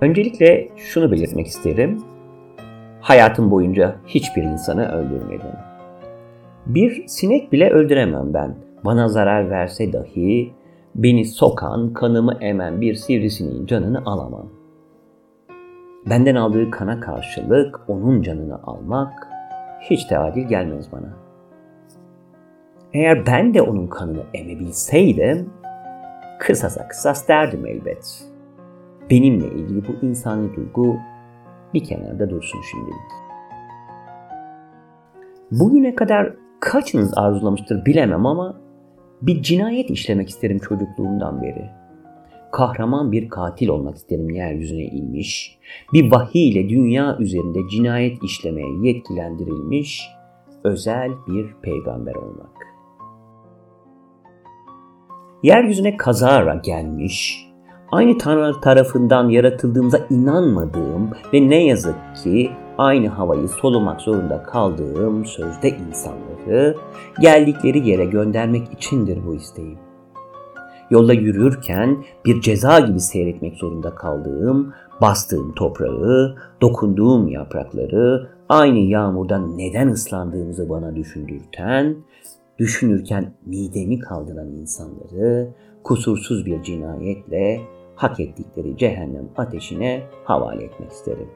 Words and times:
Öncelikle 0.00 0.68
şunu 0.76 1.12
belirtmek 1.12 1.46
isterim. 1.46 2.02
Hayatım 3.00 3.50
boyunca 3.50 3.96
hiçbir 4.06 4.42
insanı 4.42 4.92
öldürmedim. 4.92 5.52
Bir 6.66 7.06
sinek 7.06 7.52
bile 7.52 7.70
öldüremem 7.70 8.34
ben. 8.34 8.54
Bana 8.84 9.08
zarar 9.08 9.50
verse 9.50 9.92
dahi 9.92 10.52
beni 10.94 11.24
sokan, 11.24 11.92
kanımı 11.92 12.34
emen 12.40 12.80
bir 12.80 12.94
sivrisineğin 12.94 13.66
canını 13.66 14.02
alamam. 14.06 14.46
Benden 16.10 16.34
aldığı 16.34 16.70
kana 16.70 17.00
karşılık 17.00 17.80
onun 17.88 18.22
canını 18.22 18.62
almak 18.62 19.28
hiç 19.80 20.10
de 20.10 20.18
adil 20.18 20.42
gelmez 20.42 20.92
bana. 20.92 21.16
Eğer 22.92 23.26
ben 23.26 23.54
de 23.54 23.62
onun 23.62 23.86
kanını 23.86 24.22
emebilseydim, 24.34 25.50
kısasa 26.38 26.88
kısas 26.88 27.28
derdim 27.28 27.66
elbet. 27.66 28.30
Benimle 29.10 29.46
ilgili 29.46 29.88
bu 29.88 30.06
insani 30.06 30.56
duygu 30.56 30.96
bir 31.74 31.84
kenarda 31.84 32.30
dursun 32.30 32.60
şimdilik. 32.70 33.10
Bugüne 35.50 35.94
kadar 35.94 36.32
kaçınız 36.60 37.18
arzulamıştır 37.18 37.84
bilemem 37.84 38.26
ama 38.26 38.60
bir 39.22 39.42
cinayet 39.42 39.90
işlemek 39.90 40.28
isterim 40.28 40.58
çocukluğumdan 40.58 41.42
beri. 41.42 41.70
Kahraman 42.52 43.12
bir 43.12 43.28
katil 43.28 43.68
olmak 43.68 43.96
isterim 43.96 44.30
yeryüzüne 44.30 44.84
inmiş, 44.84 45.58
bir 45.92 46.10
vahiy 46.10 46.48
ile 46.48 46.68
dünya 46.68 47.16
üzerinde 47.18 47.58
cinayet 47.70 48.24
işlemeye 48.24 48.78
yetkilendirilmiş 48.82 50.08
özel 50.64 51.10
bir 51.28 51.54
peygamber 51.62 52.14
olmak. 52.14 52.50
Yeryüzüne 55.42 55.96
kazara 55.96 56.54
gelmiş, 56.54 57.49
aynı 57.92 58.18
Tanrı 58.18 58.60
tarafından 58.60 59.28
yaratıldığımıza 59.28 60.06
inanmadığım 60.10 61.10
ve 61.34 61.48
ne 61.48 61.64
yazık 61.64 61.96
ki 62.24 62.50
aynı 62.78 63.08
havayı 63.08 63.48
solumak 63.48 64.00
zorunda 64.00 64.42
kaldığım 64.42 65.24
sözde 65.24 65.68
insanları 65.68 66.76
geldikleri 67.20 67.88
yere 67.88 68.04
göndermek 68.04 68.72
içindir 68.72 69.18
bu 69.26 69.34
isteğim. 69.34 69.78
Yolda 70.90 71.12
yürürken 71.12 72.04
bir 72.24 72.40
ceza 72.40 72.80
gibi 72.80 73.00
seyretmek 73.00 73.56
zorunda 73.56 73.94
kaldığım, 73.94 74.72
bastığım 75.00 75.54
toprağı, 75.54 76.36
dokunduğum 76.62 77.28
yaprakları, 77.28 78.28
aynı 78.48 78.78
yağmurdan 78.78 79.58
neden 79.58 79.88
ıslandığımızı 79.88 80.68
bana 80.68 80.96
düşündürten, 80.96 81.96
düşünürken 82.58 83.32
midemi 83.46 83.98
kaldıran 83.98 84.48
insanları 84.48 85.48
kusursuz 85.84 86.46
bir 86.46 86.62
cinayetle 86.62 87.60
hak 88.00 88.20
ettikleri 88.20 88.76
cehennem 88.76 89.28
ateşine 89.36 90.02
havale 90.24 90.64
etmek 90.64 90.90
isterim. 90.90 91.28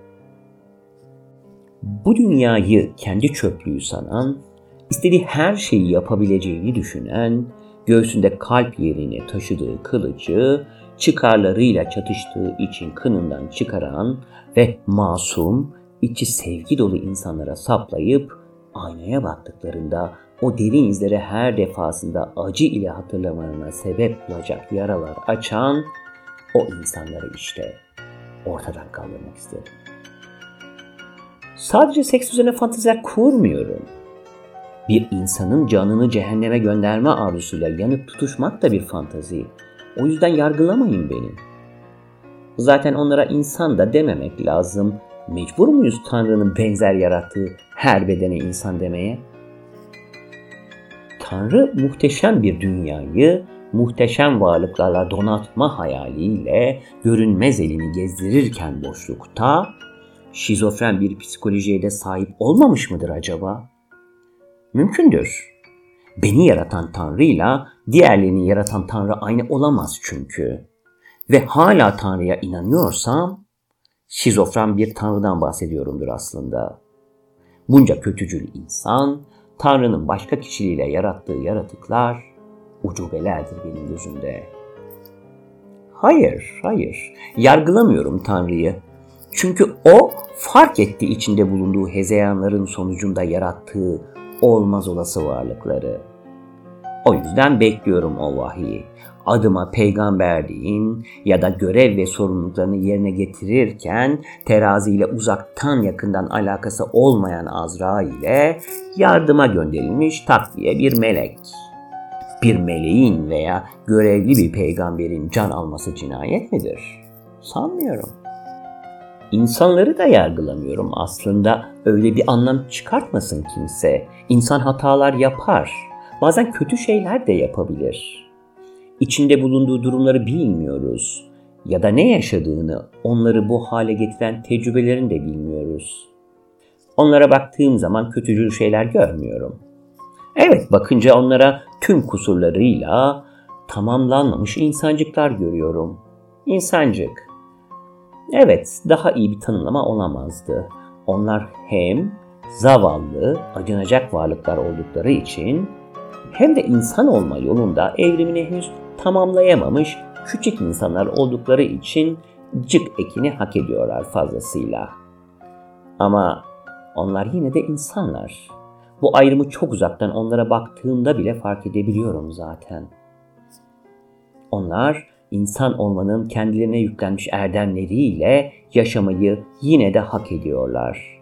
Bu 1.83 2.17
dünyayı 2.17 2.93
kendi 2.97 3.29
çöplüğü 3.33 3.81
sanan, 3.81 4.39
istediği 4.91 5.25
her 5.25 5.57
şeyi 5.57 5.91
yapabileceğini 5.91 6.75
düşünen, 6.75 7.47
göğsünde 7.87 8.39
kalp 8.39 8.79
yerine 8.79 9.27
taşıdığı 9.27 9.83
kılıcı 9.83 10.67
çıkarlarıyla 10.97 11.91
çatıştığı 11.91 12.57
için 12.59 12.91
kınından 12.91 13.49
çıkaran 13.49 14.19
ve 14.57 14.79
masum, 14.87 15.75
içi 16.03 16.27
sevgi 16.27 16.79
dolu 16.79 16.97
insanlara 16.97 17.57
saplayıp 17.57 18.33
aynaya 18.75 19.23
baktıklarında 19.23 20.13
o 20.43 20.59
derin 20.59 20.89
izleri 20.89 21.19
her 21.19 21.57
defasında 21.57 22.33
acı 22.37 22.65
ile 22.65 22.89
hatırlamalarına 22.89 23.73
sebep 23.73 24.17
olacak 24.31 24.73
yaralar 24.73 25.17
açan 25.27 25.85
o 26.55 26.67
insanları 26.81 27.31
işte 27.35 27.75
ortadan 28.47 28.93
kaldırmak 28.93 29.37
isterim. 29.37 29.65
Sadece 31.57 32.05
seks 32.05 32.33
üzerine 32.33 32.53
fanteziler 32.53 33.03
kurmuyorum. 33.03 33.83
Bir 34.89 35.09
insanın 35.11 35.67
canını 35.67 36.11
cehenneme 36.11 36.59
gönderme 36.59 37.09
arzusuyla 37.09 37.69
yanıp 37.69 38.09
tutuşmak 38.09 38.63
da 38.63 38.73
bir 38.73 38.81
fantazi. 38.81 39.47
O 40.01 40.07
yüzden 40.07 40.29
yargılamayın 40.29 41.11
beni. 41.11 41.31
Zaten 42.59 42.95
onlara 42.95 43.25
insan 43.25 43.79
da 43.79 43.93
dememek 43.93 44.47
lazım. 44.47 44.95
Mecbur 45.29 45.69
muyuz 45.69 46.03
Tanrı'nın 46.11 46.57
benzer 46.57 46.95
yarattığı 46.95 47.49
her 47.77 48.09
bedene 48.09 48.37
insan 48.37 48.81
demeye? 48.81 49.19
Tanrı 51.21 51.73
muhteşem 51.75 52.43
bir 52.43 52.61
dünyayı 52.61 53.45
muhteşem 53.75 54.41
varlıklarla 54.41 55.11
donatma 55.11 55.79
hayaliyle 55.79 56.83
görünmez 57.05 57.61
elini 57.61 57.93
gezdirirken 57.93 58.85
boşlukta 58.85 59.67
şizofren 60.33 61.01
bir 61.01 61.19
psikolojiye 61.19 61.83
de 61.83 61.91
sahip 61.91 62.29
olmamış 62.39 62.91
mıdır 62.91 63.09
acaba? 63.09 63.71
Mümkündür. 64.75 65.55
Beni 66.23 66.47
yaratan 66.47 66.93
Tanrı'yla 66.93 67.69
diğerlerini 67.93 68.49
yaratan 68.49 68.87
Tanrı 68.87 69.13
aynı 69.13 69.47
olamaz 69.49 69.99
çünkü. 70.03 70.69
Ve 71.31 71.45
hala 71.45 71.97
Tanrı'ya 71.97 72.37
inanıyorsam 72.41 73.45
şizofren 74.09 74.77
bir 74.77 74.95
Tanrı'dan 74.95 75.41
bahsediyorumdur 75.41 76.09
aslında. 76.09 76.81
Bunca 77.69 78.01
kötücül 78.01 78.49
insan, 78.55 79.23
Tanrı'nın 79.59 80.09
başka 80.09 80.41
kişiliğiyle 80.41 80.85
yarattığı 80.91 81.33
yaratıklar 81.33 82.34
ucubelerdir 82.85 83.57
benim 83.65 83.89
gözümde. 83.89 84.43
Hayır, 85.93 86.61
hayır. 86.63 87.15
Yargılamıyorum 87.37 88.23
Tanrı'yı. 88.23 88.77
Çünkü 89.33 89.73
o 89.85 90.11
fark 90.37 90.81
etti 90.81 91.07
içinde 91.07 91.51
bulunduğu 91.51 91.89
hezeyanların 91.89 92.65
sonucunda 92.65 93.23
yarattığı 93.23 94.01
olmaz 94.41 94.89
olası 94.89 95.27
varlıkları. 95.27 96.01
O 97.05 97.15
yüzden 97.15 97.61
bekliyorum 97.61 98.19
o 98.19 98.37
vahiyi. 98.37 98.85
Adıma 99.27 99.71
peygamber 99.71 100.49
deyin 100.49 101.07
ya 101.25 101.43
da 101.43 101.49
görev 101.49 101.97
ve 101.97 102.07
sorumluluklarını 102.07 102.77
yerine 102.77 103.11
getirirken 103.11 104.23
teraziyle 104.45 105.07
uzaktan 105.07 105.83
yakından 105.83 106.27
alakası 106.27 106.85
olmayan 106.93 107.47
Azra 107.47 108.03
ile 108.03 108.61
yardıma 108.97 109.47
gönderilmiş 109.47 110.21
takviye 110.21 110.79
bir 110.79 110.99
melek. 110.99 111.39
Bir 112.43 112.57
meleğin 112.57 113.31
veya 113.31 113.65
görevli 113.87 114.37
bir 114.37 114.53
peygamberin 114.53 115.31
can 115.31 115.51
alması 115.51 115.95
cinayet 115.95 116.53
midir? 116.53 116.81
Sanmıyorum. 117.41 118.11
İnsanları 119.33 119.99
da 119.99 120.05
yargılamıyorum 120.05 120.91
aslında. 120.93 121.67
Öyle 121.85 122.17
bir 122.17 122.23
anlam 122.27 122.69
çıkartmasın 122.71 123.45
kimse. 123.55 124.07
İnsan 124.29 124.61
hatalar 124.61 125.13
yapar. 125.13 125.73
Bazen 126.21 126.53
kötü 126.53 126.77
şeyler 126.77 127.27
de 127.27 127.33
yapabilir. 127.33 128.29
İçinde 129.01 129.43
bulunduğu 129.43 129.83
durumları 129.83 130.27
bilmiyoruz. 130.27 131.31
Ya 131.65 131.83
da 131.83 131.89
ne 131.89 132.11
yaşadığını, 132.11 132.87
onları 133.05 133.49
bu 133.49 133.65
hale 133.65 133.93
getiren 133.93 134.43
tecrübelerini 134.43 135.11
de 135.11 135.15
bilmiyoruz. 135.15 136.09
Onlara 136.97 137.31
baktığım 137.31 137.79
zaman 137.79 138.11
kötücül 138.11 138.51
şeyler 138.51 138.85
görmüyorum. 138.85 139.59
Evet 140.37 140.73
bakınca 140.73 141.15
onlara 141.15 141.63
tüm 141.81 142.07
kusurlarıyla 142.07 143.25
tamamlanmamış 143.69 144.57
insancıklar 144.57 145.31
görüyorum. 145.31 145.99
İnsancık. 146.47 147.29
Evet, 148.33 148.83
daha 148.89 149.11
iyi 149.11 149.31
bir 149.31 149.41
tanımlama 149.41 149.85
olamazdı. 149.85 150.69
Onlar 151.07 151.47
hem 151.69 152.13
zavallı, 152.59 153.39
acınacak 153.55 154.15
varlıklar 154.15 154.57
oldukları 154.57 155.11
için 155.11 155.71
hem 156.33 156.57
de 156.57 156.63
insan 156.63 157.09
olma 157.09 157.39
yolunda 157.39 157.95
evrimini 157.99 158.45
henüz 158.45 158.71
tamamlayamamış 158.97 159.99
küçük 160.27 160.61
insanlar 160.61 161.07
oldukları 161.07 161.63
için 161.63 162.19
cık 162.67 163.01
ekini 163.01 163.31
hak 163.31 163.57
ediyorlar 163.57 164.05
fazlasıyla. 164.05 164.91
Ama 165.99 166.45
onlar 166.97 167.27
yine 167.27 167.55
de 167.55 167.61
insanlar. 167.61 168.54
Bu 169.05 169.17
ayrımı 169.17 169.51
çok 169.51 169.73
uzaktan 169.73 170.11
onlara 170.11 170.51
baktığımda 170.51 171.19
bile 171.19 171.35
fark 171.35 171.67
edebiliyorum 171.67 172.33
zaten. 172.33 172.85
Onlar 174.51 175.07
insan 175.31 175.79
olmanın 175.79 176.25
kendilerine 176.25 176.79
yüklenmiş 176.79 177.29
erdemleriyle 177.33 178.53
yaşamayı 178.75 179.45
yine 179.63 179.95
de 179.95 179.99
hak 179.99 180.33
ediyorlar. 180.33 181.21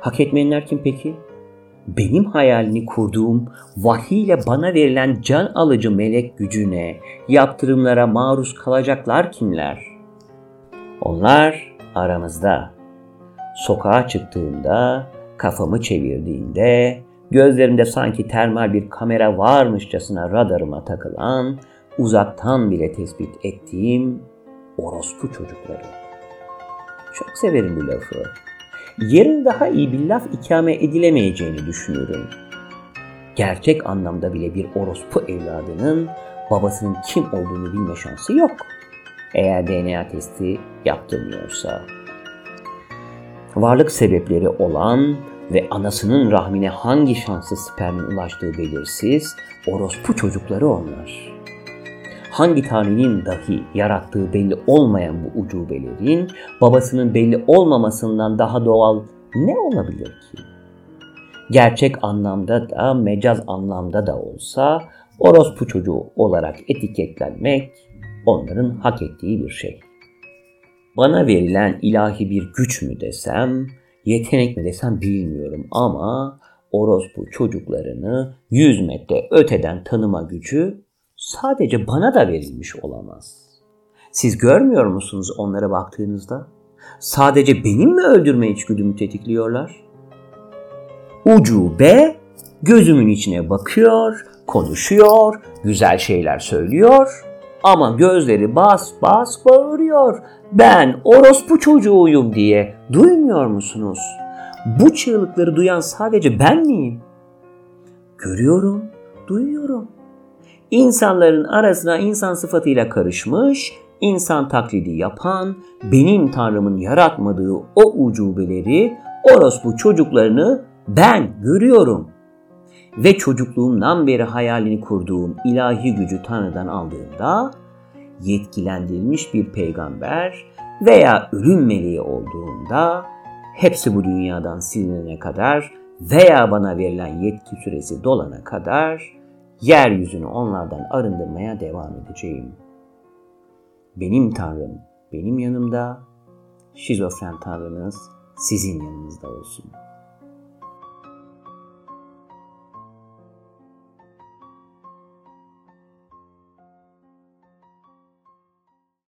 Hak 0.00 0.20
etmeyenler 0.20 0.66
kim 0.66 0.80
peki? 0.84 1.14
Benim 1.86 2.24
hayalini 2.24 2.86
kurduğum 2.86 3.48
vahiyle 3.76 4.38
bana 4.46 4.74
verilen 4.74 5.20
can 5.22 5.46
alıcı 5.54 5.90
melek 5.90 6.38
gücüne, 6.38 6.96
yaptırımlara 7.28 8.06
maruz 8.06 8.54
kalacaklar 8.54 9.32
kimler? 9.32 9.78
Onlar 11.00 11.76
aramızda. 11.94 12.70
Sokağa 13.56 14.08
çıktığımda, 14.08 15.06
kafamı 15.40 15.80
çevirdiğimde, 15.80 17.02
gözlerimde 17.30 17.84
sanki 17.84 18.28
termal 18.28 18.72
bir 18.72 18.90
kamera 18.90 19.38
varmışçasına 19.38 20.30
radarıma 20.30 20.84
takılan 20.84 21.58
uzaktan 21.98 22.70
bile 22.70 22.92
tespit 22.92 23.44
ettiğim 23.44 24.22
orospu 24.78 25.32
çocukları. 25.32 25.82
Çok 27.14 27.28
severim 27.34 27.76
bu 27.76 27.88
lafı. 27.88 28.22
Yerin 28.98 29.44
daha 29.44 29.68
iyi 29.68 29.92
bir 29.92 30.08
laf 30.08 30.22
ikame 30.34 30.74
edilemeyeceğini 30.74 31.66
düşünüyorum. 31.66 32.26
Gerçek 33.36 33.86
anlamda 33.86 34.34
bile 34.34 34.54
bir 34.54 34.66
orospu 34.74 35.20
evladının 35.28 36.08
babasının 36.50 36.96
kim 37.06 37.24
olduğunu 37.24 37.72
bilme 37.72 37.96
şansı 37.96 38.32
yok. 38.32 38.52
Eğer 39.34 39.66
DNA 39.66 40.08
testi 40.08 40.58
yaptırmıyorsa. 40.84 41.82
Varlık 43.56 43.92
sebepleri 43.92 44.48
olan 44.48 45.16
ve 45.52 45.66
anasının 45.70 46.30
rahmine 46.30 46.68
hangi 46.68 47.14
şanslı 47.14 47.56
spermin 47.56 48.02
ulaştığı 48.02 48.58
belirsiz 48.58 49.36
orospu 49.68 50.16
çocukları 50.16 50.68
onlar. 50.68 51.30
Hangi 52.30 52.62
tanrının 52.62 53.26
dahi 53.26 53.62
yarattığı 53.74 54.32
belli 54.32 54.54
olmayan 54.66 55.16
bu 55.24 55.40
ucubelerin 55.40 56.28
babasının 56.60 57.14
belli 57.14 57.44
olmamasından 57.46 58.38
daha 58.38 58.64
doğal 58.64 59.02
ne 59.34 59.58
olabilir 59.58 60.06
ki? 60.06 60.42
Gerçek 61.50 62.04
anlamda 62.04 62.70
da 62.70 62.94
mecaz 62.94 63.40
anlamda 63.46 64.06
da 64.06 64.18
olsa 64.18 64.82
orospu 65.18 65.66
çocuğu 65.66 66.06
olarak 66.16 66.56
etiketlenmek 66.68 67.72
onların 68.26 68.70
hak 68.70 69.02
ettiği 69.02 69.44
bir 69.44 69.50
şey. 69.50 69.80
Bana 70.96 71.26
verilen 71.26 71.78
ilahi 71.82 72.30
bir 72.30 72.52
güç 72.56 72.82
mü 72.82 73.00
desem, 73.00 73.66
yetenek 74.04 74.56
mi 74.56 74.64
desem 74.64 75.00
bilmiyorum 75.00 75.66
ama 75.70 76.38
orospu 76.72 77.30
çocuklarını 77.30 78.34
100 78.50 78.80
metre 78.80 79.28
öteden 79.30 79.84
tanıma 79.84 80.22
gücü 80.22 80.80
sadece 81.16 81.86
bana 81.86 82.14
da 82.14 82.28
verilmiş 82.28 82.76
olamaz. 82.76 83.50
Siz 84.12 84.38
görmüyor 84.38 84.86
musunuz 84.86 85.30
onlara 85.38 85.70
baktığınızda? 85.70 86.46
Sadece 87.00 87.64
benim 87.64 87.90
mi 87.94 88.02
öldürme 88.02 88.50
içgüdümü 88.50 88.96
tetikliyorlar? 88.96 89.76
Ucube 91.24 92.16
gözümün 92.62 93.08
içine 93.08 93.50
bakıyor, 93.50 94.26
konuşuyor, 94.46 95.40
güzel 95.64 95.98
şeyler 95.98 96.38
söylüyor 96.38 97.29
ama 97.62 97.90
gözleri 97.90 98.56
bas 98.56 98.90
bas 99.02 99.46
bağırıyor. 99.46 100.22
Ben 100.52 100.96
orospu 101.04 101.58
çocuğuyum 101.58 102.34
diye 102.34 102.74
duymuyor 102.92 103.46
musunuz? 103.46 103.98
Bu 104.80 104.94
çığlıkları 104.94 105.56
duyan 105.56 105.80
sadece 105.80 106.38
ben 106.38 106.66
miyim? 106.66 107.00
Görüyorum, 108.18 108.84
duyuyorum. 109.28 109.88
İnsanların 110.70 111.44
arasına 111.44 111.98
insan 111.98 112.34
sıfatıyla 112.34 112.88
karışmış, 112.88 113.72
insan 114.00 114.48
taklidi 114.48 114.90
yapan, 114.90 115.56
benim 115.92 116.30
Tanrım'ın 116.30 116.76
yaratmadığı 116.76 117.54
o 117.74 117.92
ucubeleri, 117.96 118.98
orospu 119.34 119.76
çocuklarını 119.76 120.64
ben 120.88 121.42
görüyorum. 121.42 122.10
Ve 122.98 123.18
çocukluğumdan 123.18 124.06
beri 124.06 124.22
hayalini 124.22 124.80
kurduğum 124.80 125.36
ilahi 125.44 125.94
gücü 125.94 126.22
Tanrı'dan 126.22 126.66
aldığımda, 126.66 127.50
yetkilendirilmiş 128.20 129.34
bir 129.34 129.52
peygamber 129.52 130.44
veya 130.86 131.28
ölüm 131.32 131.66
meleği 131.66 132.00
olduğunda, 132.00 133.06
hepsi 133.56 133.94
bu 133.94 134.04
dünyadan 134.04 134.60
silinene 134.60 135.18
kadar 135.18 135.74
veya 136.00 136.50
bana 136.50 136.76
verilen 136.76 137.20
yetki 137.20 137.56
süresi 137.64 138.04
dolana 138.04 138.44
kadar 138.44 139.20
yeryüzünü 139.60 140.26
onlardan 140.26 140.86
arındırmaya 140.90 141.60
devam 141.60 141.92
edeceğim. 141.96 142.52
Benim 143.96 144.30
Tanrım 144.30 144.78
benim 145.12 145.38
yanımda, 145.38 146.00
şizofren 146.74 147.40
Tanrınız 147.40 147.96
sizin 148.36 148.84
yanınızda 148.84 149.28
olsun.'' 149.28 149.89